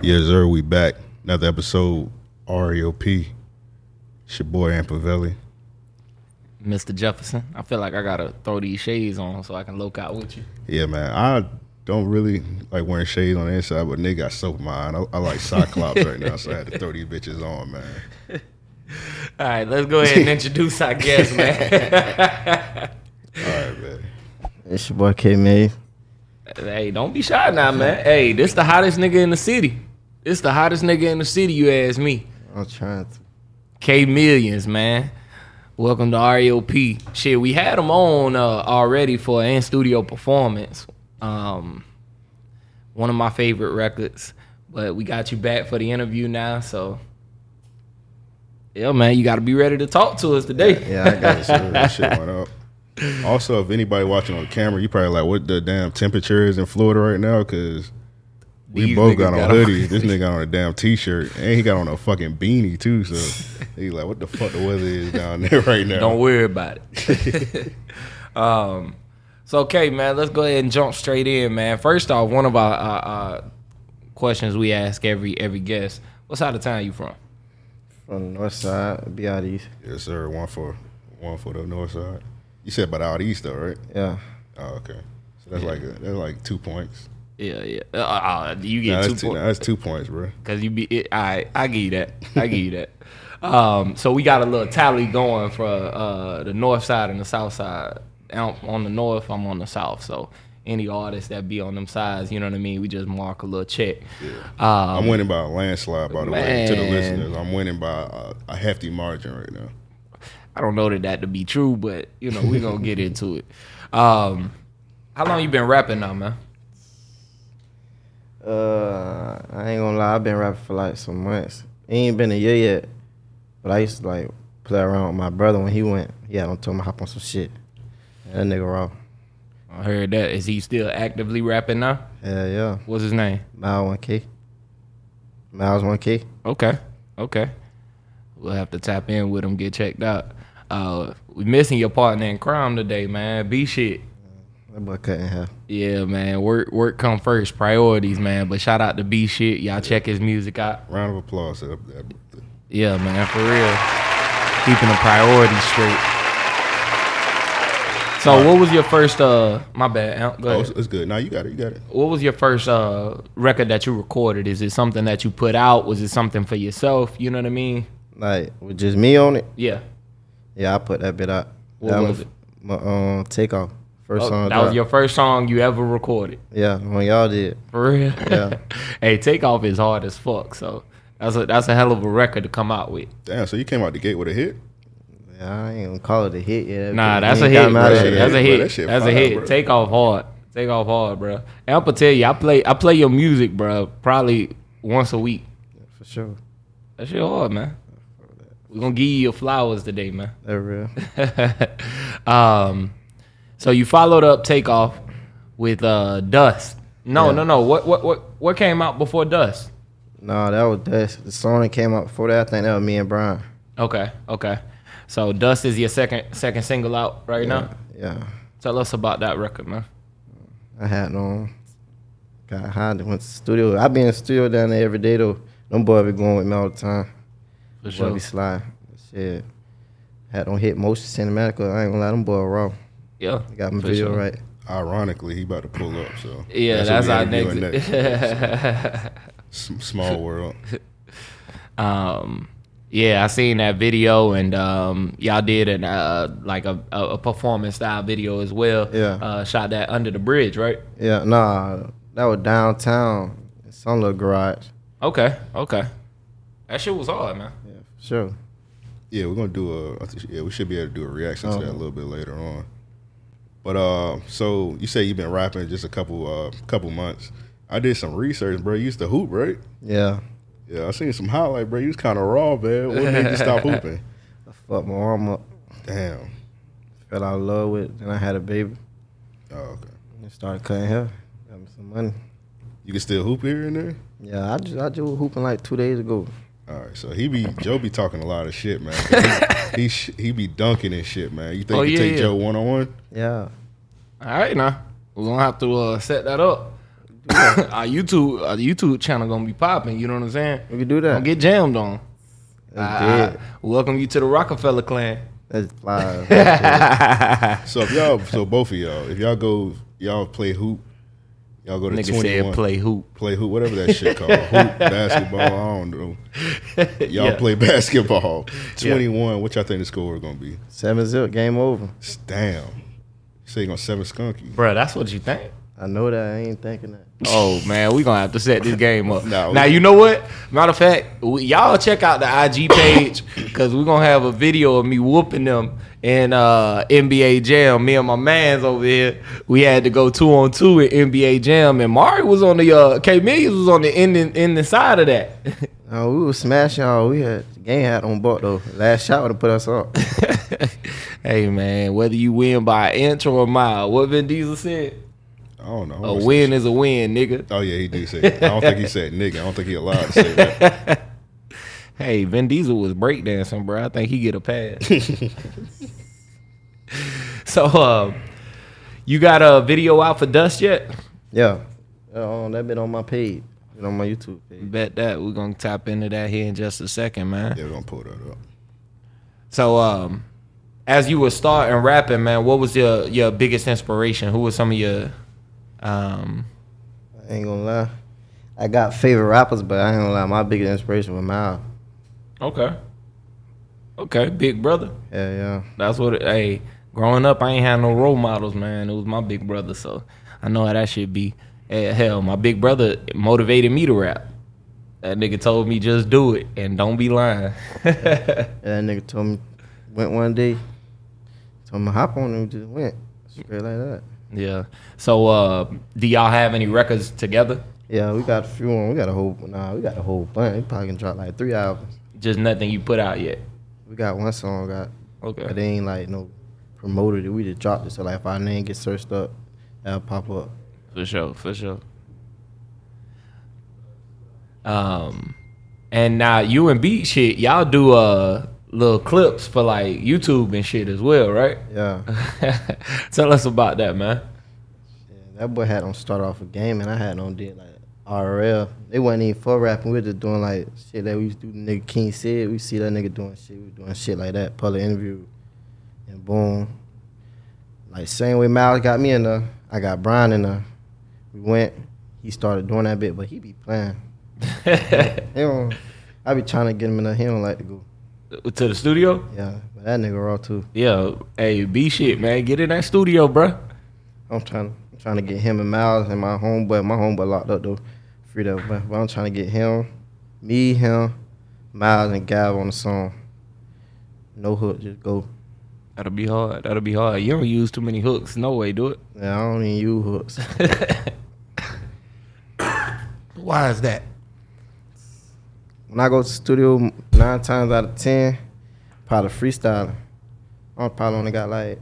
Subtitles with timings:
[0.00, 0.46] Yes, sir.
[0.46, 0.94] We back.
[1.24, 2.10] Another episode.
[2.46, 3.26] RAOP.
[4.26, 5.34] It's your boy Ampavelli.
[6.64, 6.94] Mr.
[6.94, 7.42] Jefferson.
[7.54, 10.36] I feel like I gotta throw these shades on so I can look out with
[10.36, 10.44] you.
[10.66, 11.12] Yeah, man.
[11.12, 11.44] I
[11.84, 14.92] don't really like wearing shades on the inside, but nigga got soap in my eye.
[14.92, 17.84] I, I like Cyclops right now, so I had to throw these bitches on, man.
[19.38, 22.90] All right, let's go ahead and introduce our guest, man.
[23.36, 24.02] All right, man.
[24.66, 25.70] It's your boy K May.
[26.56, 28.04] hey, don't be shy now, man.
[28.04, 29.78] Hey, this the hottest nigga in the city.
[30.26, 32.26] This the hottest nigga in the city, you ask me.
[32.52, 33.18] I'm trying to.
[33.78, 35.12] K Millions, man.
[35.76, 37.00] Welcome to RAOP.
[37.14, 40.84] Shit, we had him on uh, already for an in-studio performance.
[41.22, 41.84] Um,
[42.94, 44.34] one of my favorite records.
[44.68, 46.98] But we got you back for the interview now, so
[48.74, 50.90] yeah, man, you got to be ready to talk to us today.
[50.90, 51.46] Yeah, I got.
[51.72, 52.48] That shit went up.
[53.24, 56.66] Also, if anybody watching on camera, you probably like, what the damn temperature is in
[56.66, 57.44] Florida right now?
[57.44, 57.92] Because
[58.76, 59.88] we both niggas got on got on- hoodies.
[59.90, 63.04] This nigga got on a damn t-shirt, and he got on a fucking beanie too.
[63.04, 63.14] So
[63.76, 66.00] he's like, what the fuck the weather is down there right now?
[66.00, 67.72] Don't worry about it.
[68.36, 68.94] um,
[69.44, 71.78] so okay, man, let's go ahead and jump straight in, man.
[71.78, 73.44] First off, one of our uh, uh,
[74.14, 77.14] questions we ask every every guest: What side of town you from?
[78.06, 79.68] From the north side, be out east.
[79.86, 80.28] Yes, sir.
[80.28, 80.76] One for
[81.20, 82.22] one for the north side.
[82.64, 83.78] You said about out east though, right?
[83.94, 84.18] Yeah.
[84.58, 85.00] Oh, okay.
[85.44, 87.08] So that's like a, that's like two points.
[87.38, 87.80] Yeah, yeah.
[87.92, 90.30] Uh, uh, you get two two, points nah, that's two points, bro.
[90.42, 90.84] because you be.
[90.84, 92.12] It, I I give you that.
[92.36, 92.90] I give you that.
[93.42, 97.24] Um, so we got a little tally going for uh, the north side and the
[97.24, 97.98] south side.
[98.32, 100.02] Out on the north, I'm on the south.
[100.02, 100.30] So
[100.66, 102.80] any artists that be on them sides, you know what I mean.
[102.80, 103.98] We just mark a little check.
[104.58, 107.36] Um, I'm winning by a landslide, by the way, to the listeners.
[107.36, 108.02] I'm winning by
[108.48, 109.68] a, a hefty margin right now.
[110.56, 113.36] I don't know that that to be true, but you know we're gonna get into
[113.36, 113.44] it.
[113.92, 114.52] Um,
[115.14, 116.36] how long you been rapping now, man?
[118.46, 121.64] Uh, I ain't gonna lie, I've been rapping for like some months.
[121.88, 122.88] It ain't been a year yet,
[123.60, 124.30] but I used to like
[124.62, 126.12] play around with my brother when he went.
[126.28, 127.50] Yeah, I told me to hop on some shit.
[128.32, 128.90] That nigga raw.
[129.72, 130.30] I heard that.
[130.30, 132.06] Is he still actively rapping now?
[132.22, 132.78] Hell yeah.
[132.86, 133.40] What's his name?
[133.56, 134.22] Miles 1K.
[135.50, 136.24] Miles 1K.
[136.44, 136.78] Okay,
[137.18, 137.50] okay.
[138.36, 140.32] We'll have to tap in with him, get checked out.
[140.70, 143.48] Uh, we missing your partner in crime today, man.
[143.48, 144.02] B shit.
[144.76, 145.46] That boy cutting hair.
[145.68, 146.42] Yeah, man.
[146.42, 147.56] Work work come first.
[147.56, 148.46] Priorities, man.
[148.46, 149.60] But shout out to B shit.
[149.60, 150.82] Y'all check his music out.
[150.92, 151.60] Round of applause.
[151.60, 153.74] to that- that- Yeah, man, for real.
[154.66, 155.96] Keeping the priorities straight.
[158.20, 161.08] So what was your first uh my bad, go Oh, it's, it's good.
[161.08, 161.52] Now you got it.
[161.52, 161.80] You got it.
[161.88, 164.46] What was your first uh record that you recorded?
[164.46, 165.86] Is it something that you put out?
[165.86, 167.14] Was it something for yourself?
[167.18, 167.86] You know what I mean?
[168.14, 169.80] Like, with just me on it, Yeah.
[170.54, 171.48] yeah, I put that bit out.
[171.78, 172.18] What that was
[172.62, 172.78] my, it?
[172.84, 173.70] My um, takeoff.
[174.06, 174.48] First Oh, song.
[174.50, 176.38] that was your first song you ever recorded.
[176.52, 177.58] Yeah, when y'all did.
[177.70, 178.12] For real?
[178.30, 178.58] Yeah.
[179.00, 180.84] hey, Takeoff is hard as fuck, so
[181.18, 183.08] that's a that's a hell of a record to come out with.
[183.24, 183.46] Damn.
[183.46, 184.56] So you came out the gate with a hit.
[185.38, 186.94] Yeah, I ain't gonna call it a hit yet.
[186.94, 187.82] Nah, that's a hit, him bro.
[187.82, 188.42] out of shit there That's a bro.
[188.42, 188.58] hit.
[188.58, 189.34] That shit That's a hit.
[189.38, 189.44] bro.
[189.44, 190.26] Take off hard.
[190.54, 191.34] Take off hard, bro.
[191.66, 195.18] And I'm gonna tell you, I play I play your music, bro, probably once a
[195.18, 195.42] week.
[195.98, 196.34] For sure.
[196.96, 197.76] That shit hard, man.
[198.68, 200.30] We're gonna give you your flowers today, man.
[200.44, 200.88] That real.
[202.26, 202.92] um,
[203.58, 204.98] so you followed up Takeoff
[205.56, 206.76] with uh Dust.
[207.04, 207.32] No, Yeah.
[207.32, 207.60] no, no.
[207.62, 209.70] What what what what came out before Dust?
[210.20, 211.24] nah, that was Dust.
[211.24, 212.46] the song that came out before that.
[212.46, 213.40] I think that was me and Brian.
[213.78, 214.58] Okay, okay.
[215.06, 217.70] So Dust is your second second single out right now.
[217.96, 218.24] Yeah.
[218.60, 219.84] Tell us about that record, man.
[220.80, 221.48] I had no
[222.48, 223.78] got high went to the studio.
[223.78, 225.38] I be in the studio down there every day though.
[225.68, 227.04] Them boys be going with me all the time.
[227.78, 228.10] For Boy sure.
[228.12, 228.62] be slide.
[229.10, 229.44] Shit.
[230.32, 231.60] Had on hit motion cinematic.
[231.60, 232.72] I ain't gonna lie, them boy raw.
[233.18, 233.42] Yeah.
[233.50, 234.16] I got my video sure.
[234.16, 234.36] right.
[234.68, 236.08] Ironically, he about to pull up.
[236.22, 239.12] So Yeah, what that's, we our interviewing next.
[239.84, 240.54] Small world.
[241.78, 242.48] um,
[242.90, 247.18] yeah, I seen that video, and um, y'all did an uh, like a, a a
[247.18, 248.88] performance style video as well.
[248.92, 249.14] Yeah.
[249.20, 250.78] Uh, shot that under the bridge, right?
[250.98, 253.48] Yeah, nah, that was downtown.
[253.64, 254.66] in Some little garage.
[255.02, 255.84] Okay, okay.
[256.68, 257.52] That shit was hard, man.
[257.66, 258.32] Yeah, sure.
[259.10, 260.06] Yeah, we're gonna do a.
[260.28, 261.60] Yeah, we should be able to do a reaction to Oh.
[261.60, 262.64] that a little bit later on.
[263.66, 267.32] But uh, so you say you've been rapping just a couple uh couple months.
[267.68, 268.74] I did some research, bro.
[268.74, 269.58] You used to hoop, right?
[269.82, 270.20] Yeah.
[270.68, 271.80] Yeah, I seen some highlight, bro.
[271.80, 272.90] You was kind of raw, man.
[272.90, 274.00] What made you stop hooping?
[274.48, 275.40] I fucked my arm up.
[275.84, 276.30] Damn.
[277.10, 277.98] Fell out of love with it.
[277.98, 278.76] Then I had a baby.
[279.52, 279.88] Oh, okay.
[280.22, 281.10] And started cutting hair.
[281.50, 282.14] Got me some money.
[282.84, 283.96] You can still hoop here and there.
[284.20, 286.24] Yeah, I just I just was hooping like two days ago.
[286.68, 288.94] All right, so he be Joe be talking a lot of shit, man.
[289.76, 291.54] He he, he be dunking and shit, man.
[291.54, 292.18] You think Oh, you yeah, take yeah.
[292.18, 292.94] Joe one on one?
[293.12, 293.48] Yeah.
[294.20, 294.82] All right, now
[295.14, 296.72] we're gonna have to uh, set that up.
[297.30, 299.98] our YouTube our YouTube channel gonna be popping.
[299.98, 300.60] You know what I'm saying?
[300.70, 301.24] We can do Don't that.
[301.24, 302.00] get jammed on.
[302.72, 305.20] That's I- I welcome you to the Rockefeller clan.
[305.48, 306.24] That's fly.
[306.28, 310.80] That's So if y'all, so both of y'all, if y'all go, y'all play hoop,
[311.66, 313.14] y'all go to Nigga twenty said play hoop.
[313.14, 315.40] play hoop, whatever that shit called, hoop, basketball.
[315.40, 316.16] I don't know.
[317.06, 317.36] Y'all Yeah.
[317.36, 318.44] play basketball.
[318.76, 319.40] Twenty one.
[319.42, 320.58] What y'all think the score is gonna be?
[320.68, 321.90] Seven zip, game over.
[322.26, 322.64] Damn.
[323.44, 324.54] Say you're gonna seven skunky.
[324.54, 325.52] Bro, that's what you think?
[325.78, 326.34] I know that.
[326.34, 327.06] I ain't thinking that.
[327.26, 329.24] Oh man, we gonna have to set this game up.
[329.26, 330.22] Nah, now you know what?
[330.50, 334.32] Matter of fact, we, y'all check out the IG page because we're gonna have a
[334.32, 337.84] video of me whooping them in uh, NBA Jam.
[337.84, 341.42] Me and my man's over here, we had to go two on two in NBA
[341.42, 344.64] Jam, and Mari was on the uh, K Millions was on the end in the
[344.64, 345.32] side of that.
[345.88, 347.08] No, we was smashing y'all.
[347.08, 348.60] We had game hat on buck though.
[348.74, 349.96] Last shot would have put us up.
[351.22, 355.00] hey man, whether you win by an inch or a mile, what Vin Diesel said,
[355.66, 356.04] I don't know.
[356.04, 357.46] a win is a win, nigga.
[357.50, 358.20] Oh yeah, he did say.
[358.20, 358.42] That.
[358.42, 359.40] I don't think he said nigga.
[359.40, 361.02] I don't think he allowed to say that.
[361.98, 363.86] Hey, Vin Diesel was breakdancing, bro.
[363.86, 364.86] I think he get a pass.
[367.46, 368.12] so, uh,
[369.06, 370.94] you got a video out for Dust yet?
[371.32, 371.60] Yeah.
[372.14, 373.42] Uh, um, that been on my page.
[373.74, 374.70] Been on my YouTube page.
[374.70, 377.56] Bet that we're gonna tap into that here in just a second, man.
[377.56, 378.38] Yeah, we're gonna pull that up.
[379.48, 380.22] So, um,
[380.86, 384.32] as you were starting rapping, man, what was your your biggest inspiration?
[384.32, 385.12] Who was some of your,
[385.86, 386.44] um,
[387.28, 387.90] I ain't gonna lie.
[388.58, 390.26] I got favorite rappers, but I ain't gonna lie.
[390.26, 391.60] My biggest inspiration was Miles.
[392.40, 392.76] okay,
[393.98, 394.90] okay, big brother.
[395.12, 395.62] Yeah, yeah.
[395.76, 396.14] That's what.
[396.14, 396.62] It, hey,
[396.92, 398.90] growing up, I ain't had no role models, man.
[398.90, 400.02] It was my big brother, so
[400.42, 401.34] I know how that should be.
[401.70, 404.26] Eh, hell, my big brother motivated me to rap.
[405.02, 407.52] That nigga told me just do it and don't be lying.
[407.84, 409.38] Yeah, that nigga told me
[409.92, 410.56] went one day.
[411.70, 412.94] Told me hop on and just went
[413.28, 414.02] straight like that.
[414.32, 414.64] Yeah.
[414.96, 417.62] So, uh, do y'all have any records together?
[417.88, 418.88] Yeah, we got a few on.
[418.90, 419.74] We got a whole nah.
[419.74, 420.56] We got a whole bunch.
[420.56, 421.94] We probably can drop like three albums.
[422.18, 423.38] Just nothing you put out yet.
[423.88, 424.88] We got one song got,
[425.22, 425.44] Okay.
[425.46, 426.28] but they ain't like no
[426.76, 427.28] promoted it.
[427.30, 427.90] We just dropped it.
[427.90, 429.30] So like if our name gets searched up,
[429.84, 430.50] that'll pop up.
[430.94, 431.78] For sure, for sure.
[434.64, 435.34] Um,
[435.92, 438.46] and now you and Beat shit, y'all do uh
[438.76, 441.58] little clips for like YouTube and shit as well, right?
[441.72, 442.02] Yeah.
[443.10, 444.20] Tell us about that, man.
[445.08, 447.68] Yeah, that boy had on start off a game, and I had on did like
[448.06, 448.68] RL.
[448.90, 449.92] They wasn't even for rapping.
[449.92, 451.58] We were just doing like shit that we used to do.
[451.58, 453.56] Nigga King said we see that nigga doing shit.
[453.56, 454.56] We doing shit like that.
[454.58, 455.24] Public interview,
[456.08, 456.68] and boom.
[457.90, 460.64] Like same way Miles got me in there, I got Brian in there.
[461.32, 461.72] We went.
[462.22, 463.96] He started doing that bit, but he be playing.
[464.64, 465.74] He don't.
[466.26, 467.14] I be trying to get him in there.
[467.14, 467.84] He don't like to go.
[468.42, 469.24] To the studio?
[469.36, 470.64] Yeah, that nigga raw too.
[470.74, 471.12] Yeah.
[471.36, 472.44] Hey, B shit, man.
[472.44, 473.58] Get in that studio, bruh.
[474.30, 474.74] I'm trying.
[474.92, 476.84] I'm trying to get him and Miles and my homeboy.
[476.84, 477.78] My homeboy locked up though,
[478.26, 478.60] freed up.
[478.68, 479.92] But, but I'm trying to get him,
[480.42, 481.14] me, him,
[481.72, 483.14] Miles, and Gav on the song.
[484.34, 485.26] No hook, just go.
[485.96, 486.64] That'll be hard.
[486.64, 487.22] That'll be hard.
[487.22, 488.36] You don't use too many hooks.
[488.36, 488.98] No way, do it.
[489.14, 490.38] Yeah, I don't even use hooks.
[493.34, 494.02] Why is that?
[495.96, 498.36] When I go to the studio, nine times out of ten,
[499.06, 499.94] probably freestyling.
[500.76, 501.80] I probably only got like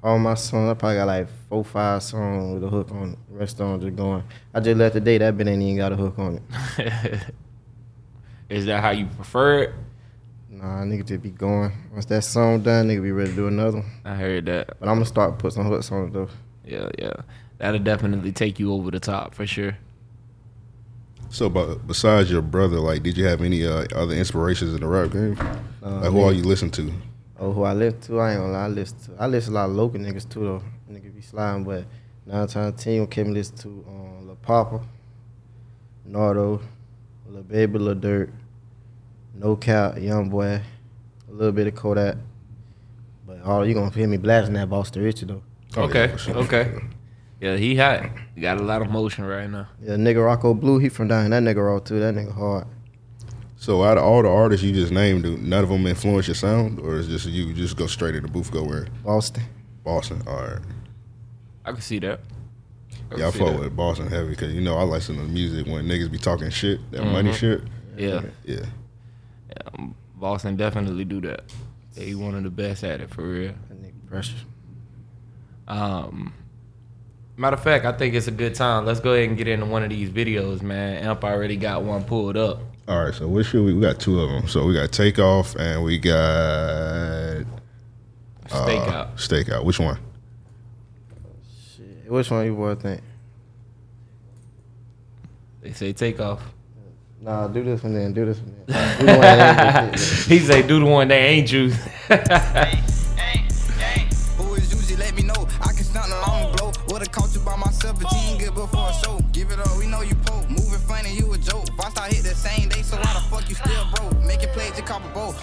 [0.00, 0.70] all my songs.
[0.70, 3.18] I probably got like four, five songs with a hook on it.
[3.32, 4.22] The rest of them just going.
[4.54, 6.40] I just left the day that bit ain't even got a hook on
[6.78, 7.20] it.
[8.48, 9.74] is that how you prefer it?
[10.48, 11.72] Nah, nigga just be going.
[11.90, 13.90] Once that song done, nigga be ready to do another one.
[14.04, 14.78] I heard that.
[14.78, 16.28] But I'm gonna start put some hooks on it though.
[16.64, 17.14] Yeah, yeah.
[17.58, 19.76] That'll definitely take you over the top for sure.
[21.32, 24.86] So, but besides your brother, like, did you have any uh, other inspirations in the
[24.86, 25.34] rap game?
[25.82, 26.92] Uh, Like, who all you listen to?
[27.40, 28.20] Oh, who I listen to?
[28.20, 28.64] I ain't gonna lie.
[28.64, 29.10] I listen to.
[29.18, 30.62] I listen to a lot of local niggas too though.
[30.92, 31.86] Niggas be sliding, but
[32.26, 34.82] nine times ten you came listen to um, Lil Poppa,
[36.04, 36.60] Nardo,
[37.26, 38.30] Lil Baby, Lil Durk,
[39.34, 40.60] No Cap, Young Boy,
[41.30, 42.16] a little bit of Kodak.
[43.26, 45.42] But all you gonna hear me blasting that Boston Richey though.
[45.78, 46.36] Oh, okay, yeah, sure.
[46.36, 46.70] okay.
[47.42, 48.08] Yeah, he hot.
[48.36, 49.66] He got a lot of motion right now.
[49.82, 51.30] Yeah, nigga Rocco Blue, he from down.
[51.30, 51.98] That nigga raw too.
[51.98, 52.68] That nigga hard.
[53.56, 56.36] So, out of all the artists you just named, do none of them influence your
[56.36, 59.42] sound, or is just you just go straight in the booth, go where Boston.
[59.82, 60.22] Boston?
[60.28, 60.58] All right.
[61.64, 62.20] I can see that.
[63.10, 65.66] I Yeah, I fuck with Boston heavy because you know I listen to the music
[65.66, 67.34] when niggas be talking shit, that money Mhm.
[67.34, 67.62] shit.
[67.96, 68.56] Yeah, Yeah.
[68.60, 69.56] yeah.
[69.78, 71.42] um, Boston definitely do that.
[71.96, 73.52] Yeah, he one of the best at it for real.
[73.68, 74.44] That nigga precious.
[75.68, 76.32] Um,
[77.36, 78.84] matter of fact, I think it's a good time.
[78.86, 81.02] Let's go ahead and get into one of these videos, man.
[81.04, 82.60] Amp already got one pulled up.
[82.88, 83.14] All right.
[83.14, 83.72] So what should we?
[83.74, 84.48] We got two of them.
[84.48, 87.44] So we got takeoff and we got
[88.48, 88.88] Stakeout.
[88.88, 89.64] uh, stakeout.
[89.64, 89.98] Which one?
[91.76, 92.10] Shit.
[92.10, 93.00] Which one you boy think?
[95.62, 96.42] They say take off.
[97.20, 98.12] Nah, do this one then.
[98.12, 98.98] Do this one then.
[98.98, 101.78] Do the one that ain't shit, he say do the one that ain't juice.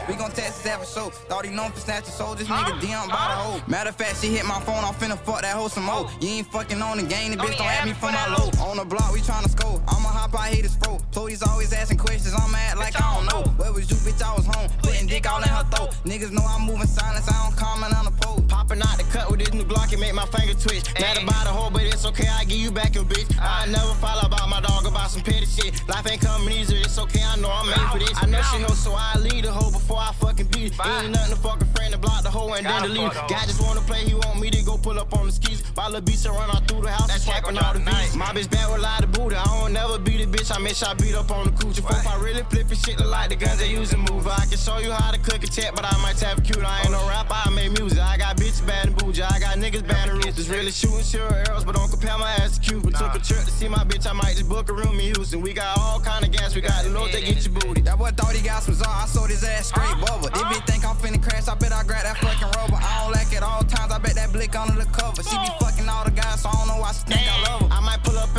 [0.08, 1.10] We gon' test this for show.
[1.10, 2.36] Thought he known for snatching soul.
[2.36, 3.62] This nigga DM by the hoe.
[3.68, 4.84] Matter of fact, she hit my phone.
[4.84, 6.08] I'm finna fuck that hoe some more.
[6.08, 6.18] Oh.
[6.22, 7.32] You ain't fucking on the game.
[7.32, 8.50] The oh, bitch don't have me for my low.
[8.70, 9.82] On the block, we tryna score.
[9.88, 11.00] I'ma hop out, hate his fro.
[11.12, 12.34] Chloe's always asking questions.
[12.38, 13.52] I'm mad like I don't know.
[13.58, 14.22] Where was you, bitch?
[14.22, 14.70] I was home.
[14.82, 15.92] Putting dick all in her throat.
[16.06, 17.30] Niggas know I'm moving silence.
[17.30, 18.42] I don't comment on the pole.
[18.48, 19.92] Popping out the cut with this new block.
[19.92, 20.84] and make my finger twitch.
[21.00, 23.30] Mad about the hoe, but it's okay, I give you back your bitch.
[23.38, 23.60] Uh.
[23.60, 25.88] I never follow about my dog about some petty shit.
[25.88, 28.14] Life ain't coming easy, it's okay, I know I'm made for this.
[28.16, 29.69] I know she hoe, so I lead the hoe before I
[30.82, 31.69] Ain't nothing to fucking
[32.30, 33.14] the hoe and then delete it.
[33.28, 35.64] Guy just wanna play, he want me to go pull up on the skis.
[35.76, 38.16] My the beats and run out through the house and swiping all the beats.
[38.16, 40.60] My bitch bad with a lot of booty, I don't never beat a bitch, I
[40.60, 41.80] make sure I beat up on the coochie.
[41.80, 44.28] If I really flipping shit look like the guns they use in move.
[44.28, 46.64] I can show you how to cook a tech, but I might tap cute.
[46.64, 48.00] I ain't no rapper, I make music.
[48.00, 50.36] I got bitches bad and bougie, I got niggas bad and rich.
[50.36, 52.92] Just really shooting sure arrows, but don't compare my ass to Cuba.
[52.92, 55.42] Took a trip to see my bitch, I might just book a room in Houston.
[55.42, 57.82] We got all kind of gas, we got the load that get your booty.
[57.82, 58.88] That boy thought he got some zone.
[58.90, 60.28] I sold his ass straight bubble.
[60.28, 62.80] If he think I'm finna crash, I bet I grab that fucking rubber.
[62.82, 63.92] I don't like it all times.
[63.92, 65.24] I bet that blick under the cover.
[65.24, 67.62] She be fucking all the guys, so I don't know why she think I love
[67.62, 67.69] her.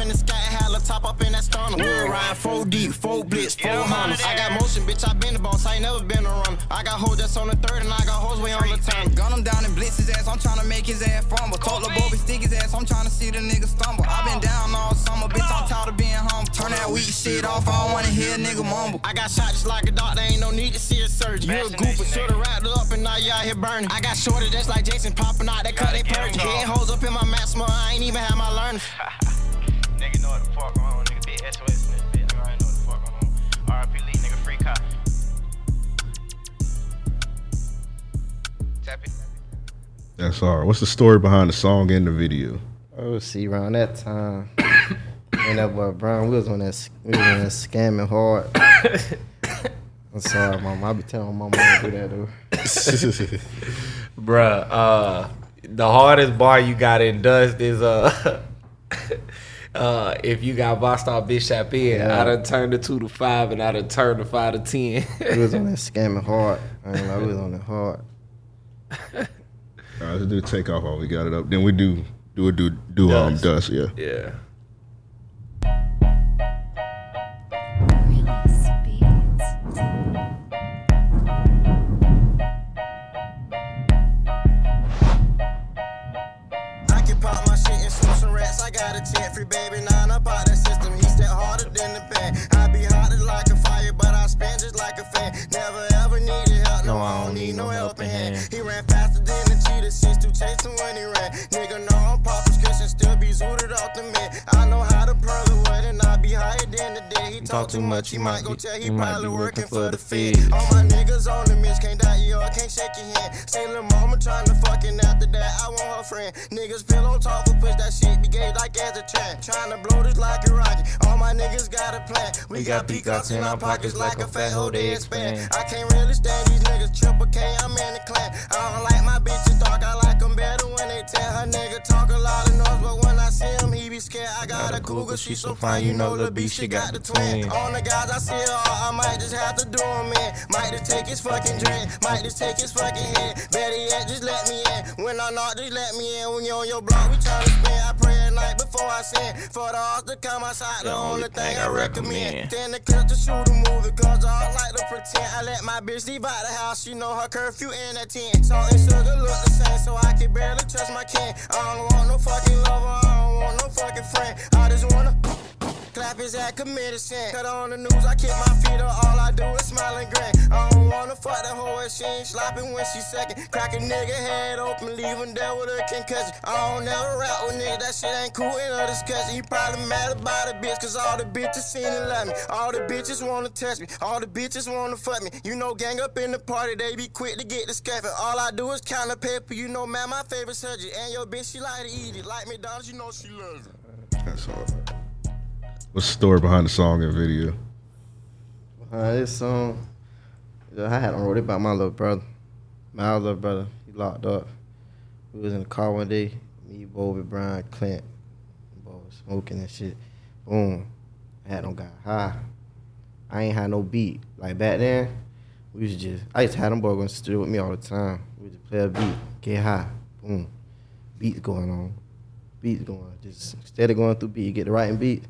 [0.00, 1.76] In the sky and a top up in that stunner.
[1.76, 4.23] We'll ride four deep, four blitz, four hunters.
[4.25, 6.59] I got motion, bitch, I been the boss, I ain't never been a runner.
[6.71, 9.12] I got hoes that's on the third and I got hoes way on the turn.
[9.14, 10.26] Gun him down and blitz his ass.
[10.26, 11.59] I'm tryna make his ass fumble.
[11.59, 12.75] Told the Bobby stick his ass.
[12.75, 14.04] I'm tryna see the nigga stumble.
[14.09, 15.45] I been down all summer, bitch.
[15.45, 16.52] I'm tired of being humble.
[16.52, 17.69] Turn that weak shit off.
[17.69, 19.00] I don't wanna hear a nigga mumble.
[19.04, 21.50] I got shot just like a doctor, ain't no need to see a surgeon.
[21.50, 23.90] You a goofer, shoulda wrapped it up and now you out here burning.
[23.90, 26.35] I got shorter just like Jason popping out, that cut they purge.
[26.35, 28.80] Getting hoes up in my mask, smell, I ain't even had my learning.
[30.30, 31.26] Nigga know what the fuck going on, nigga.
[31.26, 32.46] Big SOS in this bitch, nigga.
[32.46, 33.16] I know what the fuck going
[33.68, 33.80] on.
[33.80, 34.37] RIP Lee, nigga.
[34.44, 34.78] Free cop.
[38.84, 39.12] Tap it.
[40.16, 40.66] That's all.
[40.66, 42.60] What's the story behind the song and the video?
[42.96, 47.18] Oh, see, around that time, and that boy Brown, we was on that, we was
[47.18, 48.46] on that scamming hard.
[50.12, 50.84] I'm sorry, mom.
[50.84, 52.28] I be telling my mom to do that though.
[54.20, 55.28] Bruh, uh,
[55.62, 58.42] the hardest bar you got in dust is uh,
[59.75, 62.21] uh, if you got Vostok Bishop in, Yeah.
[62.21, 65.07] I done turned the two to five and I done turned the five to ten.
[65.37, 66.61] We was on that scamming hard.
[66.85, 68.00] I ain't like we was on it hard.
[68.91, 68.97] All
[70.07, 71.49] right, let's do the takeoff while we got it up.
[71.50, 73.45] Then we do do a do do um Dust.
[73.45, 73.69] dust.
[73.71, 73.87] Yeah.
[73.97, 74.31] yeah.
[108.00, 110.37] He talk too much, he might go tell he probably working for the Fed.
[110.52, 113.35] All my niggas on the miss, can't die, yo, I can't shake your hand.
[113.49, 116.35] Say little mama tryna fucking after that, I want her friend.
[116.50, 119.40] Niggas pillow talk for push that shit, be gay like as a trend.
[119.40, 122.33] Tryna blow this like a rocket, all my niggas got a plan.
[122.49, 125.49] We, got peacocks in our pockets like a fat hoe, they expand.
[125.52, 127.57] I can't really stand these niggas, triple K,
[134.90, 137.49] cougar, she so fine, you know the beast, she got the twin.
[137.50, 140.30] On the guys I see her, I might just have to do him in.
[140.50, 143.38] Might just take his fucking drink, might just take his fucking head.
[143.52, 145.04] Better yet, just let me in.
[145.04, 146.35] When I knock, just let me in.
[146.35, 147.80] When you're on your block, we tryna spin.
[147.87, 149.37] I pray at night before I sin.
[149.54, 152.50] For the odds to come outside, the only thing I recommend.
[152.50, 155.30] Then the clip to shoot a movie, cause I like to pretend.
[155.38, 158.42] I let my bitch leave out the house, she know her curfew in at 10.
[158.42, 161.35] Salt and sugar look the same, so I can barely trust my kin.
[161.50, 163.06] I don't want no fucking lover,
[163.50, 164.38] want no fucking friend.
[164.54, 165.50] I just wanna.
[166.00, 167.30] Clap his ass, committed sin.
[167.30, 169.04] Cut on the news, I keep my feet up.
[169.04, 170.33] All I do is smile and grin.
[170.50, 173.37] I don't wanna fuck the hoe she ain't slopping when she second.
[173.50, 176.33] Crack a nigga head open, leave him there with a concussion.
[176.45, 179.37] I don't never rap with niggas, that shit ain't cool in a discussion.
[179.37, 182.33] You probably mad about a bitch, cause all the bitches seen and love me.
[182.49, 185.28] All the bitches wanna touch me, all the bitches wanna fuck me.
[185.45, 188.09] You know, gang up in the party, they be quick to get the scuffing.
[188.19, 190.97] All I do is count the paper, you know, man, my favorite subject.
[190.97, 192.25] And your bitch, she like to eat it.
[192.25, 193.75] Like McDonald's, you know she loves it.
[194.25, 195.10] That's all.
[195.92, 197.52] What's the story behind the song and video?
[198.92, 199.88] Uh, this song,
[200.78, 202.23] I had him wrote it about my little brother.
[202.92, 204.47] My little brother, he locked up.
[205.35, 206.30] We was in the car one day,
[206.64, 208.04] me, Bobby, Brian, Clint,
[208.85, 209.97] boy, smoking and shit.
[210.47, 210.87] Boom.
[211.44, 212.37] I Had them got high.
[213.28, 214.20] I ain't had no beat.
[214.38, 215.09] Like back then,
[215.75, 217.59] we used to just I used to have them boys going to studio with me
[217.59, 218.23] all the time.
[218.38, 219.88] We just play a beat, get high,
[220.23, 220.47] boom.
[221.18, 221.94] Beats going on.
[222.62, 223.00] Beats going.
[223.00, 223.18] On.
[223.20, 225.25] just instead of going through beat, get the writing beat.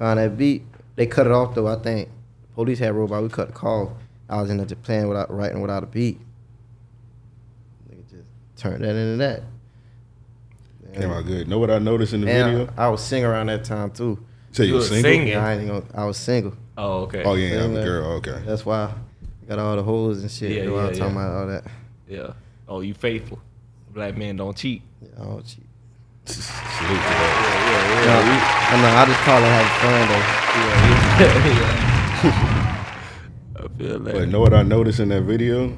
[0.00, 0.64] Found that beat.
[0.96, 2.08] They cut it off though, I think.
[2.54, 3.96] Police had robot, we cut the call.
[4.30, 6.18] I was in there just playing without writing without a beat.
[7.90, 8.24] Nigga just
[8.56, 9.42] turned that into that.
[10.94, 11.46] Came out good.
[11.48, 12.72] Know what I noticed in the And video?
[12.78, 14.18] I, I was singing around that time too.
[14.52, 15.02] So you You were single.
[15.02, 15.36] singing.
[15.36, 16.54] I, ain't gonna, I was single.
[16.78, 17.22] Oh, okay.
[17.24, 18.06] Oh yeah, I'm a girl.
[18.06, 18.42] Oh, okay.
[18.46, 18.92] That's why I
[19.48, 20.50] got all the hoes and shit.
[20.50, 21.26] Yeah, Yeah, I was yeah, talking yeah.
[21.28, 21.64] about all that.
[22.08, 22.32] Yeah.
[22.66, 23.38] Oh, you faithful.
[23.92, 24.80] Black men don't cheat.
[25.02, 25.66] Yeah, all cheap.
[26.24, 27.70] Salute to that.
[27.70, 28.88] Yeah, I know.
[28.96, 30.26] I just call it having fun though.
[33.64, 34.14] I feel that.
[34.14, 35.76] But know what I noticed in that video?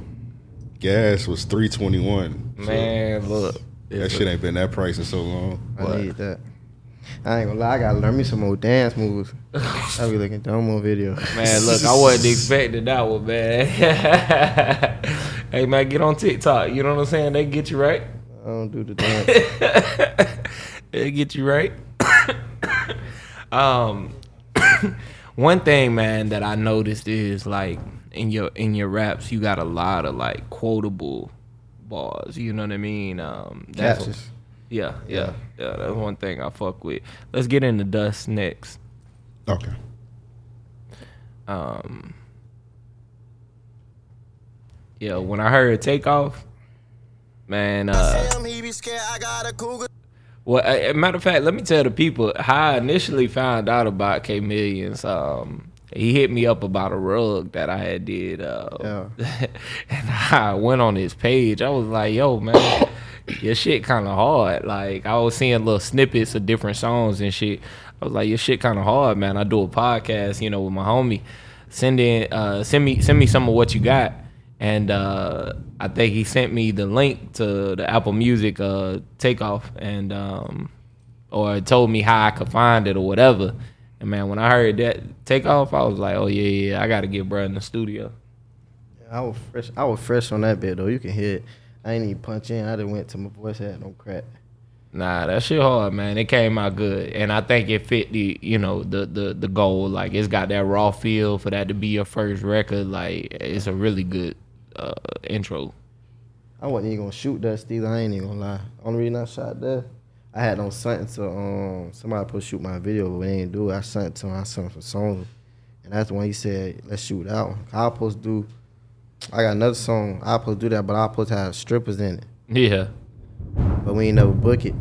[0.79, 2.55] Gas was three twenty one.
[2.57, 3.57] Man, look.
[3.89, 5.75] that shit ain't been that price in so long.
[5.79, 6.01] I What?
[6.01, 6.39] need that.
[7.25, 7.75] I ain't gonna lie.
[7.75, 9.33] I gotta learn me some more dance moves.
[9.55, 11.15] I be looking dumb on video.
[11.37, 13.67] Man, look, I wasn't expecting that one, man.
[15.51, 16.71] hey, man, get on TikTok.
[16.73, 17.33] You know what I'm saying?
[17.33, 18.03] They get you right.
[18.43, 19.27] I don't do the dance.
[20.93, 21.73] they get you right.
[23.53, 24.15] Um,
[25.35, 27.79] one thing, man, that I noticed is like
[28.13, 31.31] in your in your raps, you got a lot of like quotable
[31.83, 32.37] bars.
[32.37, 33.21] You know what I mean?
[33.21, 34.31] Um, that's Catches.
[34.71, 35.77] yeah, yeah, yeah.
[35.77, 37.03] That's one thing I fuck with.
[37.33, 38.79] Let's get into Dust next.
[39.49, 39.73] Okay.
[41.49, 42.15] Um,
[45.01, 46.45] yeah, when I heard Takeoff,
[47.49, 48.31] man, uh,
[50.45, 53.87] well, a, matter of fact, let me tell the people how I initially found out
[53.87, 55.05] about K Millions.
[55.05, 59.07] Um, he hit me up about a rug that I had did, uh,
[59.91, 61.63] and I went on his page.
[61.63, 62.89] I was like, "Yo, man,
[63.41, 67.33] your shit kind of hard." Like I was seeing little snippets of different songs and
[67.33, 67.61] shit.
[68.01, 70.63] I was like, "Your shit kind of hard, man." I do a podcast, you know,
[70.63, 71.21] with my homie.
[71.69, 74.13] Send in, uh, send me, send me some of what you got.
[74.63, 79.73] And uh, I think he sent me the link to the Apple Music uh, takeoff,
[79.75, 80.71] and um,
[81.33, 83.57] or told me how I could find it or whatever.
[83.99, 87.01] And man, when I heard that takeoff, I was like, "Oh yeah, yeah, I got
[87.01, 88.13] to get bro in the studio."
[89.11, 89.71] I was fresh.
[89.77, 90.87] I was fresh on that bit though.
[90.87, 91.45] You can hear it.
[91.85, 92.65] I ain't even punch in.
[92.65, 94.23] I just went to my voice had no crack.
[94.93, 96.19] Nah, that shit hard, man.
[96.19, 99.49] It came out good, and I think it fit the, you know, the the the
[99.49, 99.89] goal.
[99.89, 102.87] Like it's got that raw feel for that to be your first record.
[102.87, 104.37] Like it's a really good
[104.77, 105.75] uh, intro.
[106.61, 107.87] I wasn't even gonna shoot that either.
[107.89, 108.61] I ain't even gonna lie.
[108.85, 109.85] Only reason I shot that,
[110.33, 113.53] I had on something to um somebody supposed to shoot my video, but they didn't
[113.53, 113.75] do it.
[113.77, 114.35] I sent it to him.
[114.35, 115.27] I sent him some songs,
[115.85, 118.47] and that's when he said, "Let's shoot that one." I was supposed to do.
[119.33, 120.21] I got another song.
[120.25, 122.25] I was supposed to do that, but I was supposed to have strippers in it.
[122.49, 122.89] Yeah,
[123.85, 124.75] But we ain't never book it.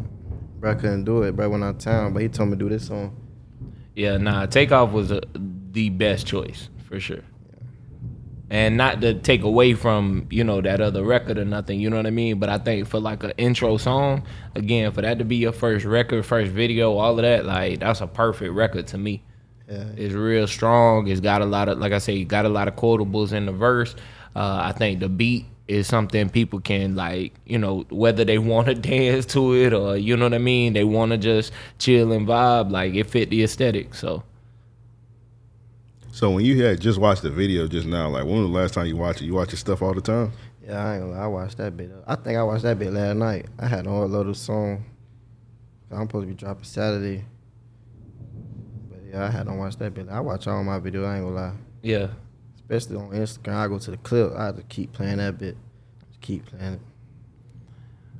[0.60, 1.36] Bro couldn't do it.
[1.36, 3.16] Bro I went out of town, but he told me to do this song.
[3.96, 4.18] yeah.
[4.18, 5.22] Nah, takeoff was a,
[5.72, 7.22] the best choice for sure.
[8.52, 11.96] And not to take away from you know that other record or nothing, you know
[11.96, 12.38] what I mean.
[12.38, 15.86] But I think for like an intro song, again, for that to be your first
[15.86, 19.24] record, first video, all of that, like that's a perfect record to me.
[19.70, 19.86] Yeah.
[19.96, 21.08] It's real strong.
[21.08, 23.54] It's got a lot of, like I say, got a lot of quotables in the
[23.54, 23.96] verse.
[24.36, 28.68] Uh, I think the beat is something people can like, you know, whether they want
[28.68, 32.12] to dance to it or you know what I mean, they want to just chill
[32.12, 32.70] and vibe.
[32.70, 33.96] Like it fit the aesthetic.
[33.96, 34.24] So
[36.22, 38.76] So when you had just watched the video just now, like when was the last
[38.76, 39.26] time you watched it?
[39.26, 40.32] You watch your stuff all the time?
[40.64, 41.24] Yeah, I ain't gonna lie.
[41.24, 41.90] I watched that bit.
[42.06, 43.48] I think I watched that bit last night.
[43.58, 44.86] I had all load of song.
[45.90, 47.26] I'm supposed to be dropping Saturday.
[48.92, 50.10] But yeah, I had to watch that bit.
[50.10, 51.08] I watch all my videos.
[51.08, 51.54] I ain't gonna lie.
[51.82, 52.10] yeah,
[52.56, 54.32] Especially on Instagram, I go to the clip.
[54.38, 55.58] I have to keep playing that bit.
[56.08, 56.82] Just keep playing it.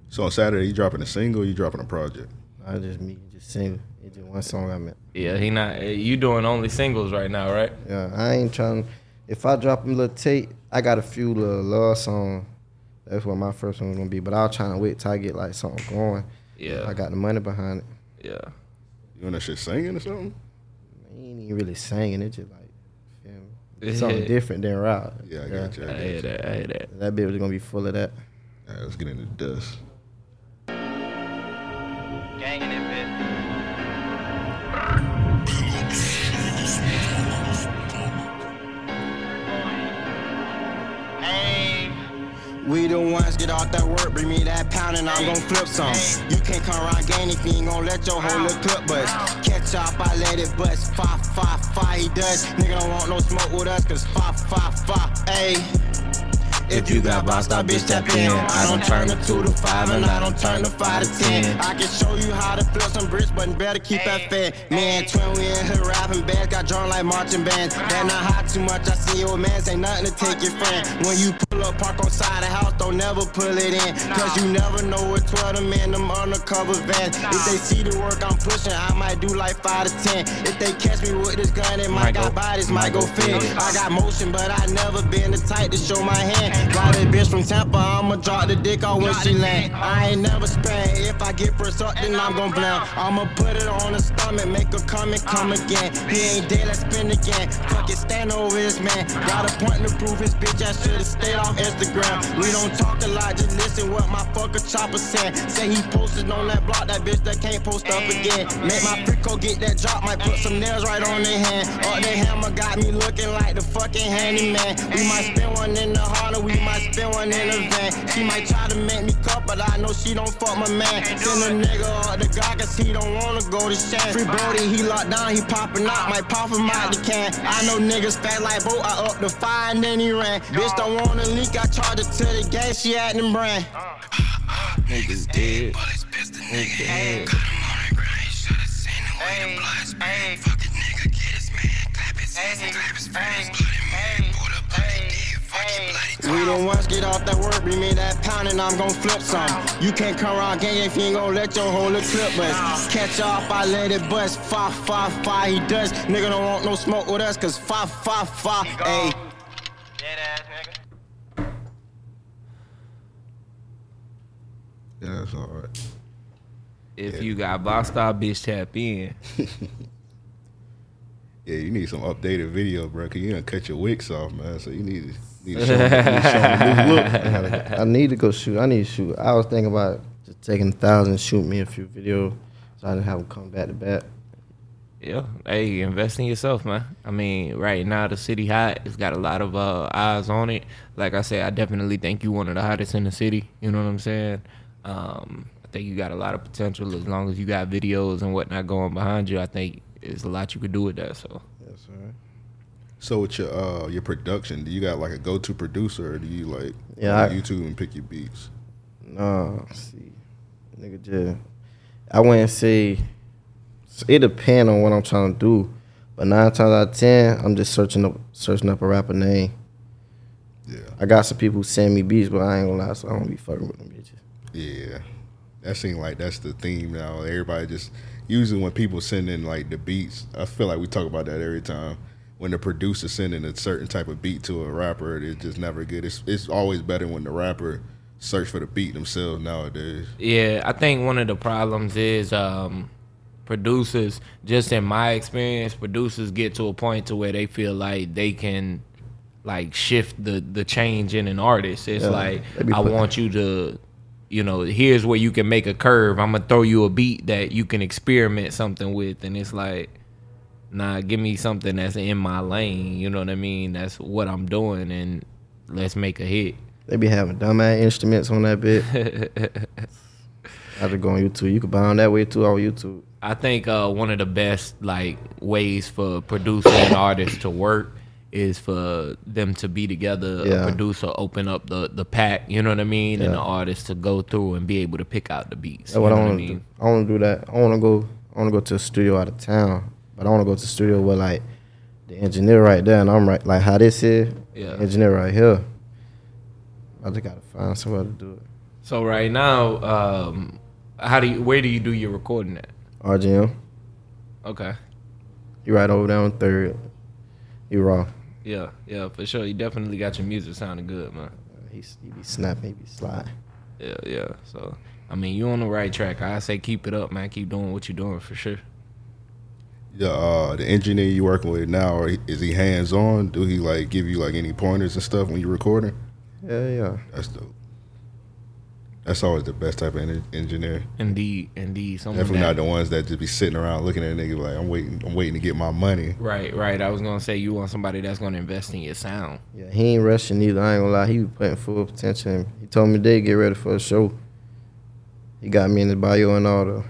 [0.10, 2.32] So on Saturday you dropping a single, you dropping a project.
[2.66, 3.80] I just me just sing.
[4.04, 4.98] It's just one song I meant.
[5.14, 5.76] Yeah, he not.
[5.78, 7.72] Eh, you doing only singles right now, right?
[7.88, 8.88] Yeah, I ain't trying.
[9.28, 12.46] If I drop a little tape, I got a few little love songs.
[13.06, 14.20] That's what my first one gonna be.
[14.20, 16.24] But I was trying to wait till I get like something going.
[16.58, 18.28] Yeah, I got the money behind it.
[18.28, 18.40] yeah.
[19.20, 20.34] You on that shit singing or something?
[21.14, 22.22] I ain't even really singing.
[22.24, 22.60] It's just like
[23.24, 23.40] feel me?
[23.82, 25.14] It's something different than rap.
[25.26, 25.86] Yeah, I got you.
[25.88, 26.22] I I hear you.
[26.24, 26.46] that.
[26.46, 27.00] I hear that.
[27.00, 28.12] That bit was gonna be full of that.
[28.70, 29.78] All right, let's get into dust.
[32.40, 32.92] Gang in that
[42.72, 45.68] We the ones get off that work, bring me that pound and I'm gon' flip
[45.68, 45.92] some.
[46.30, 49.12] You can't come around gain if you ain't gon' let your whole little clip bust.
[49.44, 50.94] Catch up, I let it bust.
[50.96, 52.46] Fa, fa, fa, he does.
[52.56, 55.91] Nigga don't want no smoke with us, cause fa, fa, fa, ayy.
[56.72, 58.32] If you got bossed out, bitch, tap in.
[58.32, 61.60] I don't turn the two to five, and I don't turn the five to ten.
[61.60, 64.56] I can show you how to flip some bricks, but better keep that fat.
[64.72, 67.76] Man, twin, we in here rapping bands, got drawn like marching bands.
[67.76, 70.88] That not hide too much, I see your man, ain't nothing to take your friend.
[71.06, 73.92] When you pull up, park on side the house, don't never pull it in.
[74.16, 77.18] Cause you never know what 12 them in them undercover vans.
[77.20, 80.48] If they see the work I'm pushing, I might do like 5 to 10.
[80.48, 83.44] If they catch me with this gun, it might got bodies, might go fit.
[83.60, 86.61] I got motion, but I never been the type to show my hand.
[86.74, 89.74] Got a bitch from Tampa, I'ma drop the dick off when she land.
[89.76, 90.98] I ain't never spend.
[90.98, 92.82] If I get first up, then I'm gon' blame.
[92.96, 95.94] I'ma put it on the stomach, make her come and come again.
[96.10, 97.50] He ain't dead, let's spin again.
[97.70, 99.08] Fuck it, stand over this man.
[99.28, 102.38] Got a point to prove his bitch, I should've stayed off Instagram.
[102.38, 105.36] We don't talk a lot, just listen what my fucker chopper said.
[105.50, 108.48] Say he posted on that block, that bitch that can't post up again.
[108.62, 111.68] Make my freako get that drop, might put some nails right on their hand.
[111.86, 114.76] Or their hammer got me looking like the fucking handyman.
[114.92, 118.08] We might spend one in the Honda, might spend one in the van.
[118.10, 121.06] She might try to make me cut, but I know she don't fuck my man.
[121.18, 124.14] Send a nigga up the guy, cause he don't wanna go to Shan.
[124.14, 127.34] Free Brody, he locked down, he popping out, might pop him out the can.
[127.46, 130.42] I know niggas fat like boat, I up the fire and then he ran.
[130.42, 133.66] Bitch don't wanna leak, I charge her to the gas, she acting brand.
[134.90, 135.76] Niggas dead.
[135.76, 137.26] His pissed a nigga, hey,
[139.20, 139.72] hey,
[145.52, 145.94] hey.
[146.24, 149.22] We the ones get off that work, bring me that pound and I'm gon' flip
[149.22, 149.50] some.
[149.82, 152.92] You can't come around gang if you ain't gon' let your whole clip bust.
[152.92, 154.40] Catch off, I let it bust.
[154.40, 155.92] Five, five, five, he does.
[155.94, 159.14] Nigga don't want no smoke with us, cause five, five, five, ayy.
[159.98, 160.42] Dead ass
[161.38, 161.46] nigga.
[165.02, 165.82] Yeah, that's all right.
[166.98, 169.16] If you got boxed out, bitch, tap in.
[171.46, 173.10] Yeah, you need some updated video, bro.
[173.10, 174.60] Cause you done cut your wicks off, man.
[174.60, 177.80] So you need to, need to show, me, need to show me a new look.
[177.80, 178.58] I need to go shoot.
[178.60, 179.16] I need to shoot.
[179.18, 182.36] I was thinking about just taking a thousand, shoot me a few videos,
[182.78, 184.04] so I didn't have them come back to back.
[185.02, 186.86] Yeah, hey, invest in yourself, man.
[187.04, 188.82] I mean, right now the city hot.
[188.86, 190.64] It's got a lot of uh, eyes on it.
[190.96, 193.50] Like I said, I definitely think you one of the hottest in the city.
[193.62, 194.42] You know what I'm saying?
[194.86, 198.22] Um, I think you got a lot of potential as long as you got videos
[198.22, 199.40] and whatnot going behind you.
[199.40, 201.18] I think there's a lot you could do with that.
[201.18, 202.14] So Yes, sir.
[203.02, 206.20] So with your uh your production, do you got like a go to producer or
[206.20, 208.50] do you like Yeah, I- YouTube and pick your beats?
[209.04, 210.12] No, see,
[210.80, 211.38] nigga, just
[212.12, 213.00] I wouldn't say
[214.08, 215.74] it depend on what I'm trying to do,
[216.16, 219.52] but nine times out of ten, I'm just searching up searching up a rapper name.
[220.68, 220.78] Yeah.
[221.00, 223.14] I got some people who send me beats, but I ain't gonna lie, so I
[223.18, 224.20] don't be fucking with them bitches.
[224.54, 225.00] Yeah.
[225.64, 227.22] That seems like that's the theme now.
[227.24, 227.92] Everybody just
[228.28, 231.42] usually when people send in like the beats, I feel like we talk about that
[231.42, 231.98] every time.
[232.42, 235.86] When the producer sending a certain type of beat to a rapper, it's just never
[235.86, 236.06] good.
[236.06, 237.84] It's it's always better when the rapper
[238.20, 240.08] search for the beat themselves nowadays.
[240.18, 242.90] yeah, I think one of the problems is um,
[243.46, 244.22] producers.
[244.46, 248.34] Just in my experience, producers get to a point to where they feel like they
[248.34, 248.84] can
[249.44, 251.88] like shift the the change in an artist.
[251.88, 253.80] It's Yeah, like they I want you to,
[254.30, 256.20] you know, here's where you can make a curve.
[256.20, 259.90] I'm gonna throw you a beat that you can experiment something with, and it's like,
[260.72, 262.98] nah, give me something that's in my lane.
[262.98, 263.74] You know what I mean?
[263.74, 265.26] That's what I'm doing, and
[265.68, 266.56] let's make a hit.
[266.88, 268.84] They be having dumbass instruments on that bit.
[270.82, 271.54] I just go on YouTube.
[271.54, 273.04] You can buy them that way too on YouTube.
[273.22, 277.94] I think uh, one of the best like ways for producer and artists to work
[278.32, 280.44] is for them to be together.
[280.46, 280.54] Yeah.
[280.54, 283.88] A producer open up the the pack, you know what I mean, and the artist
[283.88, 285.94] to go through and be able to pick out the beats.
[285.94, 286.62] That's what I want to do.
[286.80, 287.50] I want to do that.
[287.50, 288.08] I want to go.
[288.36, 289.94] I want to go to a studio out of town,
[290.28, 291.42] I want to go to the studio where like
[292.08, 294.34] the engineer right there, and I'm right like how this is.
[294.54, 294.76] Yeah.
[294.80, 295.64] Engineer right here.
[297.04, 298.42] I just gotta find somewhere to do it.
[298.84, 300.60] So right now, um,
[301.00, 302.68] how do you, where do you do your recording at?
[303.02, 303.56] RGM.
[304.46, 304.74] Okay.
[305.66, 306.78] You right over there on third.
[307.70, 308.08] You raw.
[308.44, 309.46] Yeah, yeah, for sure.
[309.46, 311.32] You definitely got your music sounding good, man.
[311.72, 312.64] He, he be snapping.
[312.64, 313.32] He be sliding.
[313.80, 314.28] Yeah, yeah.
[314.44, 314.76] So
[315.10, 316.22] I mean, you on the right track.
[316.22, 317.30] I say keep it up, man.
[317.30, 318.60] Keep doing what you're doing for sure.
[319.96, 323.28] The uh, the engineer you working with now, or is he hands on?
[323.28, 325.96] Do he like give you like any pointers and stuff when you're recording?
[326.44, 326.98] Yeah, yeah.
[327.14, 327.54] That's dope.
[329.04, 330.84] That's always the best type of en- engineer.
[331.00, 332.00] Indeed, indeed.
[332.00, 334.38] Someone Definitely that- not the ones that just be sitting around looking at a nigga
[334.38, 335.02] like I'm waiting.
[335.06, 336.16] I'm waiting to get my money.
[336.20, 336.80] Right, right.
[336.82, 339.40] I was gonna say you want somebody that's gonna invest in your sound.
[339.56, 340.62] Yeah, he ain't rushing either.
[340.62, 341.08] I ain't gonna lie.
[341.08, 342.48] He was putting full potential in.
[342.62, 344.14] He told me they get ready for a show.
[345.42, 346.84] He got me in the bio and all the.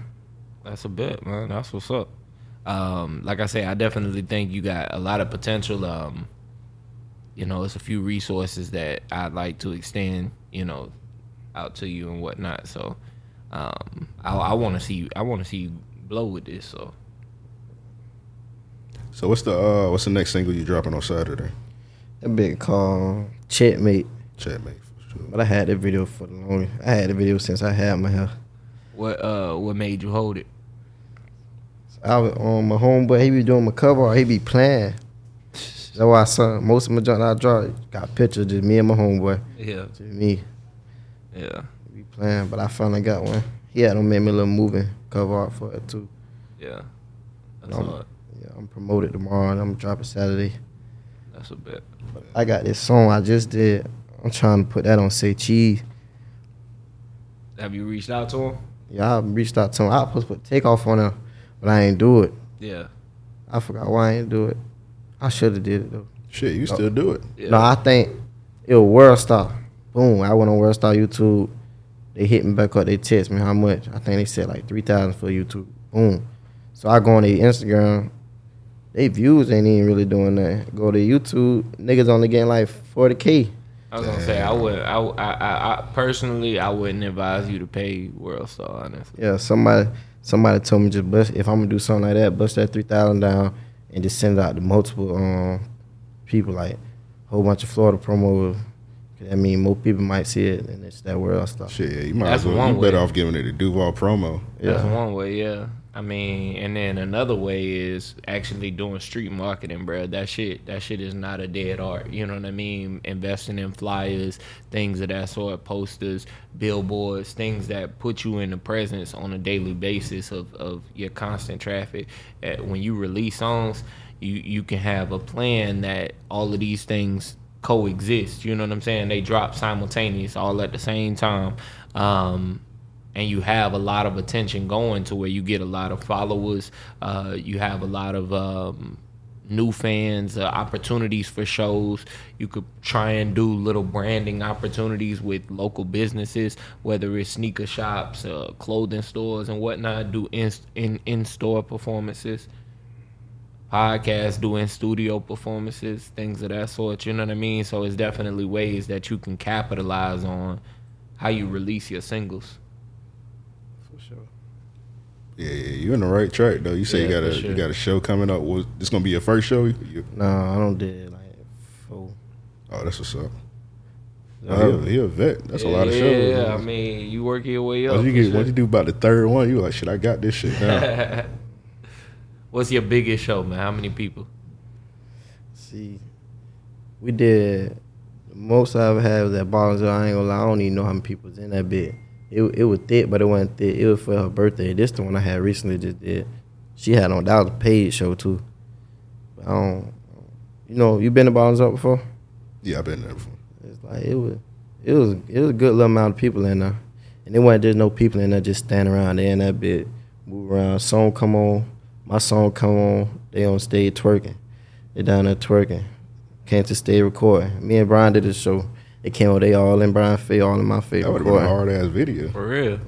[0.64, 1.48] That's a bet, man.
[1.48, 2.08] That's what's up.
[2.66, 5.84] Um, like I say, I definitely think you got a lot of potential.
[5.84, 6.28] Um,
[7.34, 10.92] you know, it's a few resources that I'd like to extend, you know,
[11.54, 12.66] out to you and whatnot.
[12.68, 12.96] So,
[13.50, 15.08] um, I, I want to see you.
[15.16, 15.72] I want to see you
[16.08, 16.66] blow with this.
[16.66, 16.92] So,
[19.12, 21.50] So what's the uh what's the next single you dropping on Saturday?
[22.22, 24.06] A big called Checkmate.
[24.38, 25.26] Chatmate for sure.
[25.30, 26.72] But I had the video for the longest.
[26.84, 28.30] I had the video since I had my hair.
[28.94, 30.46] what uh, what made you hold it?
[32.04, 33.22] I was on my homeboy.
[33.22, 34.00] He be doing my cover.
[34.00, 34.94] Or he be playing.
[35.52, 38.88] That's why I saw most of my junk I dropped got pictures just me and
[38.88, 39.40] my homeboy.
[39.58, 40.40] Yeah, Just me.
[41.36, 43.42] yeah, He be playing, but I finally got one.
[43.74, 46.08] He had him make me a little moving cover art for it too.
[46.58, 46.80] yeah.
[47.62, 48.06] That's Um, hard.
[48.40, 50.52] Yeah, I'm promoted tomorrow and I'm dropping Saturday.
[51.34, 51.82] That's a bet.
[52.34, 53.86] I got this song I just did.
[54.24, 55.82] I'm trying to put that on Say Cheese.
[57.58, 58.58] Have you reached out to him?
[58.90, 59.92] Yeah, I reached out to him.
[59.92, 61.14] I was supposed to put takeoff on him,
[61.62, 62.34] but I ain't do it.
[62.58, 62.88] Yeah,
[63.50, 64.56] I forgot why I ain't do it.
[65.20, 66.08] I should have did it though.
[66.28, 66.74] Shit, you oh.
[66.74, 67.22] still do it.
[67.38, 67.50] yeah.
[67.50, 68.10] No, I think
[68.66, 69.56] it was World Star.
[69.92, 70.20] Boom.
[70.22, 71.48] I went on World Star YouTube.
[72.14, 72.86] They hit me back up.
[72.86, 73.88] They text me how much.
[73.88, 75.66] I think they said like three thousand for YouTube.
[75.92, 76.26] Boom.
[76.72, 78.10] So I go on their Instagram.
[78.92, 80.74] They views ain't even really doing that.
[80.74, 81.62] Go to YouTube.
[81.76, 83.48] Niggas only getting like forty k.
[83.92, 84.78] I was gonna say I would.
[84.80, 88.84] I, I, I, I personally, I wouldn't advise you to pay World Star.
[88.84, 89.36] Honestly, Yeah.
[89.36, 89.90] Somebody
[90.22, 92.82] somebody told me just bust if I'm gonna do something like that, bust that three
[92.82, 93.54] thousand down
[93.92, 95.60] and just send it out to multiple um
[96.26, 96.78] people like a
[97.28, 98.56] whole bunch of Florida promo.
[99.30, 101.68] I mean, more people might see it, and it's that World Star.
[101.68, 102.56] Shit, yeah, you might That's as well.
[102.56, 104.40] one You better off giving it a Duval promo.
[104.60, 104.72] Yeah.
[104.72, 104.94] that's Yeah.
[104.94, 105.34] one way.
[105.36, 110.06] Yeah, I mean, and then another way is actually doing street marketing, bro.
[110.06, 112.10] That shit, that shit is not a dead art.
[112.10, 113.02] You know what I mean?
[113.04, 114.38] Investing in flyers,
[114.70, 116.26] things of that sort, posters,
[116.56, 121.10] billboards, things that put you in the presence on a daily basis of, of your
[121.10, 122.06] constant traffic.
[122.42, 123.84] Uh, when you release songs,
[124.20, 128.46] you you can have a plan that all of these things coexist.
[128.46, 129.08] You know what I'm saying?
[129.08, 131.56] They drop simultaneous, all at the same time.
[131.94, 132.60] Um,
[133.14, 136.02] and you have a lot of attention going to where you get a lot of
[136.02, 136.70] followers.
[137.00, 138.96] Uh, you have a lot of um,
[139.48, 142.04] new fans, uh, opportunities for shows.
[142.38, 148.24] You could try and do little branding opportunities with local businesses, whether it's sneaker shops,
[148.24, 150.12] uh, clothing stores, and whatnot.
[150.12, 152.48] Do in in in store performances
[153.72, 157.06] podcasts, doing studio performances, things of that sort.
[157.06, 157.64] You know what I mean?
[157.64, 160.60] So it's definitely ways that you can capitalize on
[161.16, 162.58] how you release your singles.
[165.36, 165.50] For sure.
[165.50, 166.72] Yeah, yeah, you in the right track though.
[166.74, 167.50] You say Yeah, you got a sure.
[167.50, 168.40] you got a show coming up.
[168.42, 169.64] Was this gonna be your first show?
[169.64, 171.20] You, No, I don't did like
[171.88, 172.10] four.
[172.70, 173.22] oh, that's what's up.
[173.24, 173.28] Uh,
[174.48, 175.44] Oh, he, a, he a vet.
[175.46, 176.30] That's a lot of shows.
[176.34, 176.50] Yeah, man.
[176.50, 177.94] I mean, you work your way up.
[177.94, 178.34] Once you get sure.
[178.34, 181.26] once you do about the third one, you like, shit, I got this shit down.
[182.50, 183.58] What's your biggest show, man?
[183.58, 184.26] How many people?
[185.54, 185.98] See,
[187.00, 187.76] we did
[188.28, 189.88] the most I ever had was at Ballsville.
[189.88, 191.94] I ain't gonna lie, I don't even know how many people was in that bit.
[192.32, 193.76] It it was thick, but it wasn't thick.
[193.76, 194.72] It was for her birthday.
[194.72, 196.26] This the one I had recently just did.
[196.76, 198.42] She had on that was a paid show too.
[199.36, 199.92] But I don't,
[200.66, 202.02] you know, you been to up before?
[202.62, 203.32] yeah, I've been there before.
[203.68, 204.38] It's like it was,
[204.82, 206.78] it was, it was a good little amount of people in there,
[207.26, 209.86] and it wasn't just no people in there just standing around there in that bit,
[210.26, 210.80] move around.
[210.80, 211.70] Song come on,
[212.06, 213.20] my song come on.
[213.30, 214.36] They on stage twerking,
[214.94, 215.84] they down there twerking.
[216.46, 217.66] Came to stay recording.
[217.66, 218.68] Me and Brian did the show.
[219.02, 221.04] They came over, they all in Brian face, all in my face.
[221.04, 222.30] That would have been a hard ass video.
[222.30, 222.78] For real?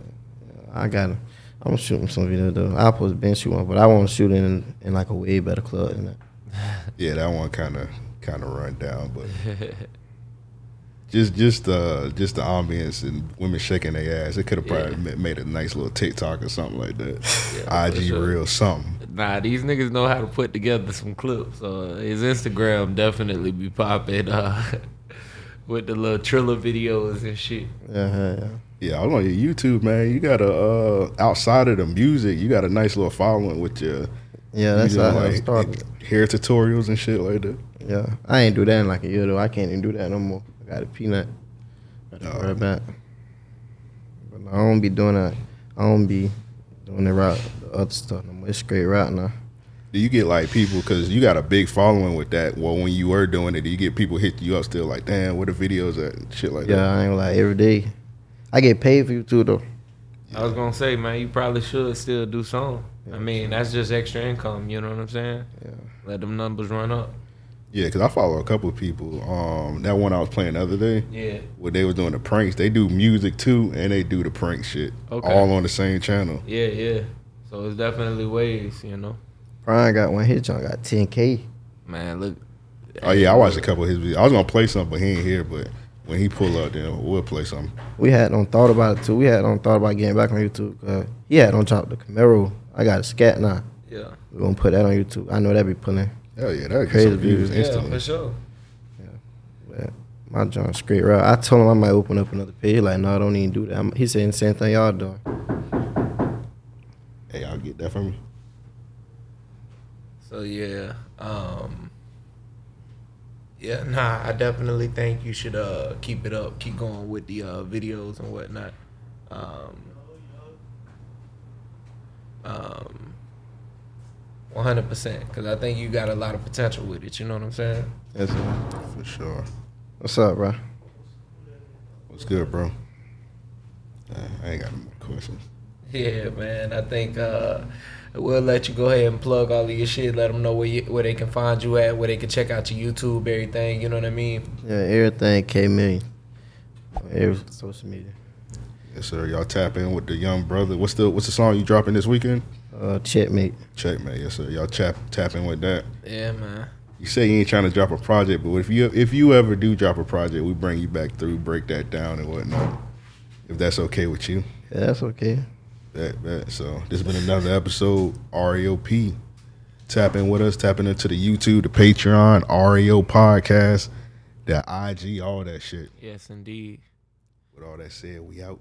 [0.72, 1.18] I got him.
[1.62, 2.76] I'm gonna shoot him some video though.
[2.76, 5.08] I supposed to been shoot one, but I want to shoot it in, in like
[5.10, 6.16] a way better club than that.
[6.98, 7.88] Yeah, that one kind of
[8.20, 9.26] kind of run down, but
[11.10, 14.36] just just uh just the ambience and women shaking their ass.
[14.36, 15.16] It could have probably Yeah.
[15.16, 17.18] made a nice little TikTok or something like that.
[17.64, 18.26] Yeah, for IG sure.
[18.26, 18.92] real something.
[19.14, 21.62] Nah, these niggas know how to put together some clips.
[21.62, 24.62] Uh, his Instagram definitely be popping uh,
[25.66, 27.66] with the little Triller videos and shit.
[27.90, 28.48] Yeah, yeah, yeah.
[28.80, 30.10] Yeah, I was on your YouTube, man.
[30.12, 33.80] You got a uh, outside of the music, you got a nice little following with
[33.80, 34.06] your
[34.52, 35.82] Yeah, that's you how know, I started.
[36.06, 37.56] hair tutorials and shit like that.
[37.86, 39.38] Yeah, I ain't do that in like a year though.
[39.38, 40.42] I can't even do that no more.
[40.66, 41.28] I got a peanut.
[42.10, 42.38] Got to Oh.
[42.40, 42.82] worry about.
[44.30, 45.34] But I don't be doing that.
[45.76, 46.30] I don't be
[46.84, 48.48] doing the route, the other stuff no more.
[48.48, 49.32] It's straight route now.
[49.94, 52.58] Do you get like people because you got a big following with that?
[52.58, 55.04] Well, when you were doing it, do you get people hit you up still like,
[55.04, 56.84] damn, where the videos at and shit like Yeah, that?
[56.84, 57.30] I ain't gonna.
[57.32, 57.86] Every day,
[58.52, 59.62] I get paid for you too though.
[60.34, 62.82] I was gonna say, man, you probably should still do some.
[63.12, 64.68] I mean, that's just extra income.
[64.68, 65.44] You know what I'm saying?
[65.64, 65.70] Yeah.
[66.04, 67.10] Let them numbers run up.
[67.70, 69.22] Yeah, because I follow a couple of people.
[69.30, 71.38] Um, that one I was playing the other day, Yeah.
[71.56, 72.56] where they was doing the pranks.
[72.56, 75.32] They do music too, and they do the prank shit, Okay.
[75.32, 76.42] all on the same channel.
[76.48, 77.00] Yeah, yeah.
[77.48, 79.16] So it's definitely ways, you know.
[79.64, 80.44] Brian got one hit.
[80.44, 81.44] John got 10k.
[81.86, 82.36] Man, look,
[83.02, 84.16] Oh yeah, I watched a couple of his videos.
[84.16, 85.42] I was gonna play something, but he ain't here.
[85.44, 85.68] But
[86.06, 87.72] when he pull up, then we'll play something.
[87.98, 89.16] We had on thought about it too.
[89.16, 90.76] We had on thought about getting back on YouTube.
[90.86, 92.52] Uh, he had on drop the Camaro.
[92.74, 93.62] I got a scat now.
[93.90, 94.14] Yeah.
[94.32, 95.32] We're gonna put that on YouTube.
[95.32, 96.10] I know that be pulling.
[96.36, 97.50] Hell yeah, that Crazy crazy some views views.
[97.50, 97.90] Yeah, instantly.
[97.90, 98.34] for sure.
[99.00, 99.06] Yeah,
[99.68, 99.90] but
[100.30, 101.32] my John straight right.
[101.32, 102.80] I told him I might open up another page.
[102.80, 103.78] Like, no, I don't even do that.
[103.78, 105.20] I'm, he saying the same thing y'all doing.
[107.30, 108.18] Hey, y'all get that from me.
[110.34, 111.92] So yeah, um,
[113.60, 117.44] yeah, nah, I definitely think you should uh keep it up, keep going with the
[117.44, 118.74] uh videos and whatnot.
[119.30, 119.76] Um,
[122.44, 123.14] um,
[124.52, 127.20] one hundred percent, because I think you got a lot of potential with it.
[127.20, 127.92] You know what I'm saying?
[128.16, 128.56] Yes, sir.
[128.96, 129.44] For sure.
[130.00, 130.52] What's up, bro?
[132.08, 132.72] What's good, bro?
[134.12, 135.42] Uh, I ain't got no more questions.
[135.92, 136.72] Yeah, man.
[136.72, 137.60] I think uh,
[138.14, 140.14] we'll let you go ahead and plug all of your shit.
[140.14, 142.50] Let them know where you, where they can find you at, where they can check
[142.50, 143.82] out your YouTube, everything.
[143.82, 144.42] You know what I mean?
[144.66, 146.02] Yeah, everything K million.
[147.10, 148.12] Every social media.
[148.94, 149.26] Yes, sir.
[149.26, 150.76] Y'all tap in with the young brother.
[150.76, 152.42] What's the What's the song you dropping this weekend?
[152.78, 153.54] Uh, checkmate.
[153.76, 154.20] Checkmate.
[154.20, 154.48] Yes, sir.
[154.50, 155.84] Y'all tap tap in with that.
[156.04, 156.68] Yeah, man.
[157.00, 159.56] You say you ain't trying to drop a project, but if you if you ever
[159.56, 162.80] do drop a project, we bring you back through, break that down and whatnot.
[163.48, 165.40] If that's okay with you, Yeah, that's okay.
[165.94, 166.50] That that.
[166.50, 169.14] So this has been another episode RAOP.
[169.88, 170.56] Tap in with us.
[170.56, 173.88] Tapping into the YouTube, the Patreon, REO podcast,
[174.44, 175.90] the IG, all that shit.
[176.00, 176.80] Yes, indeed.
[177.54, 178.60] With all that said, we out.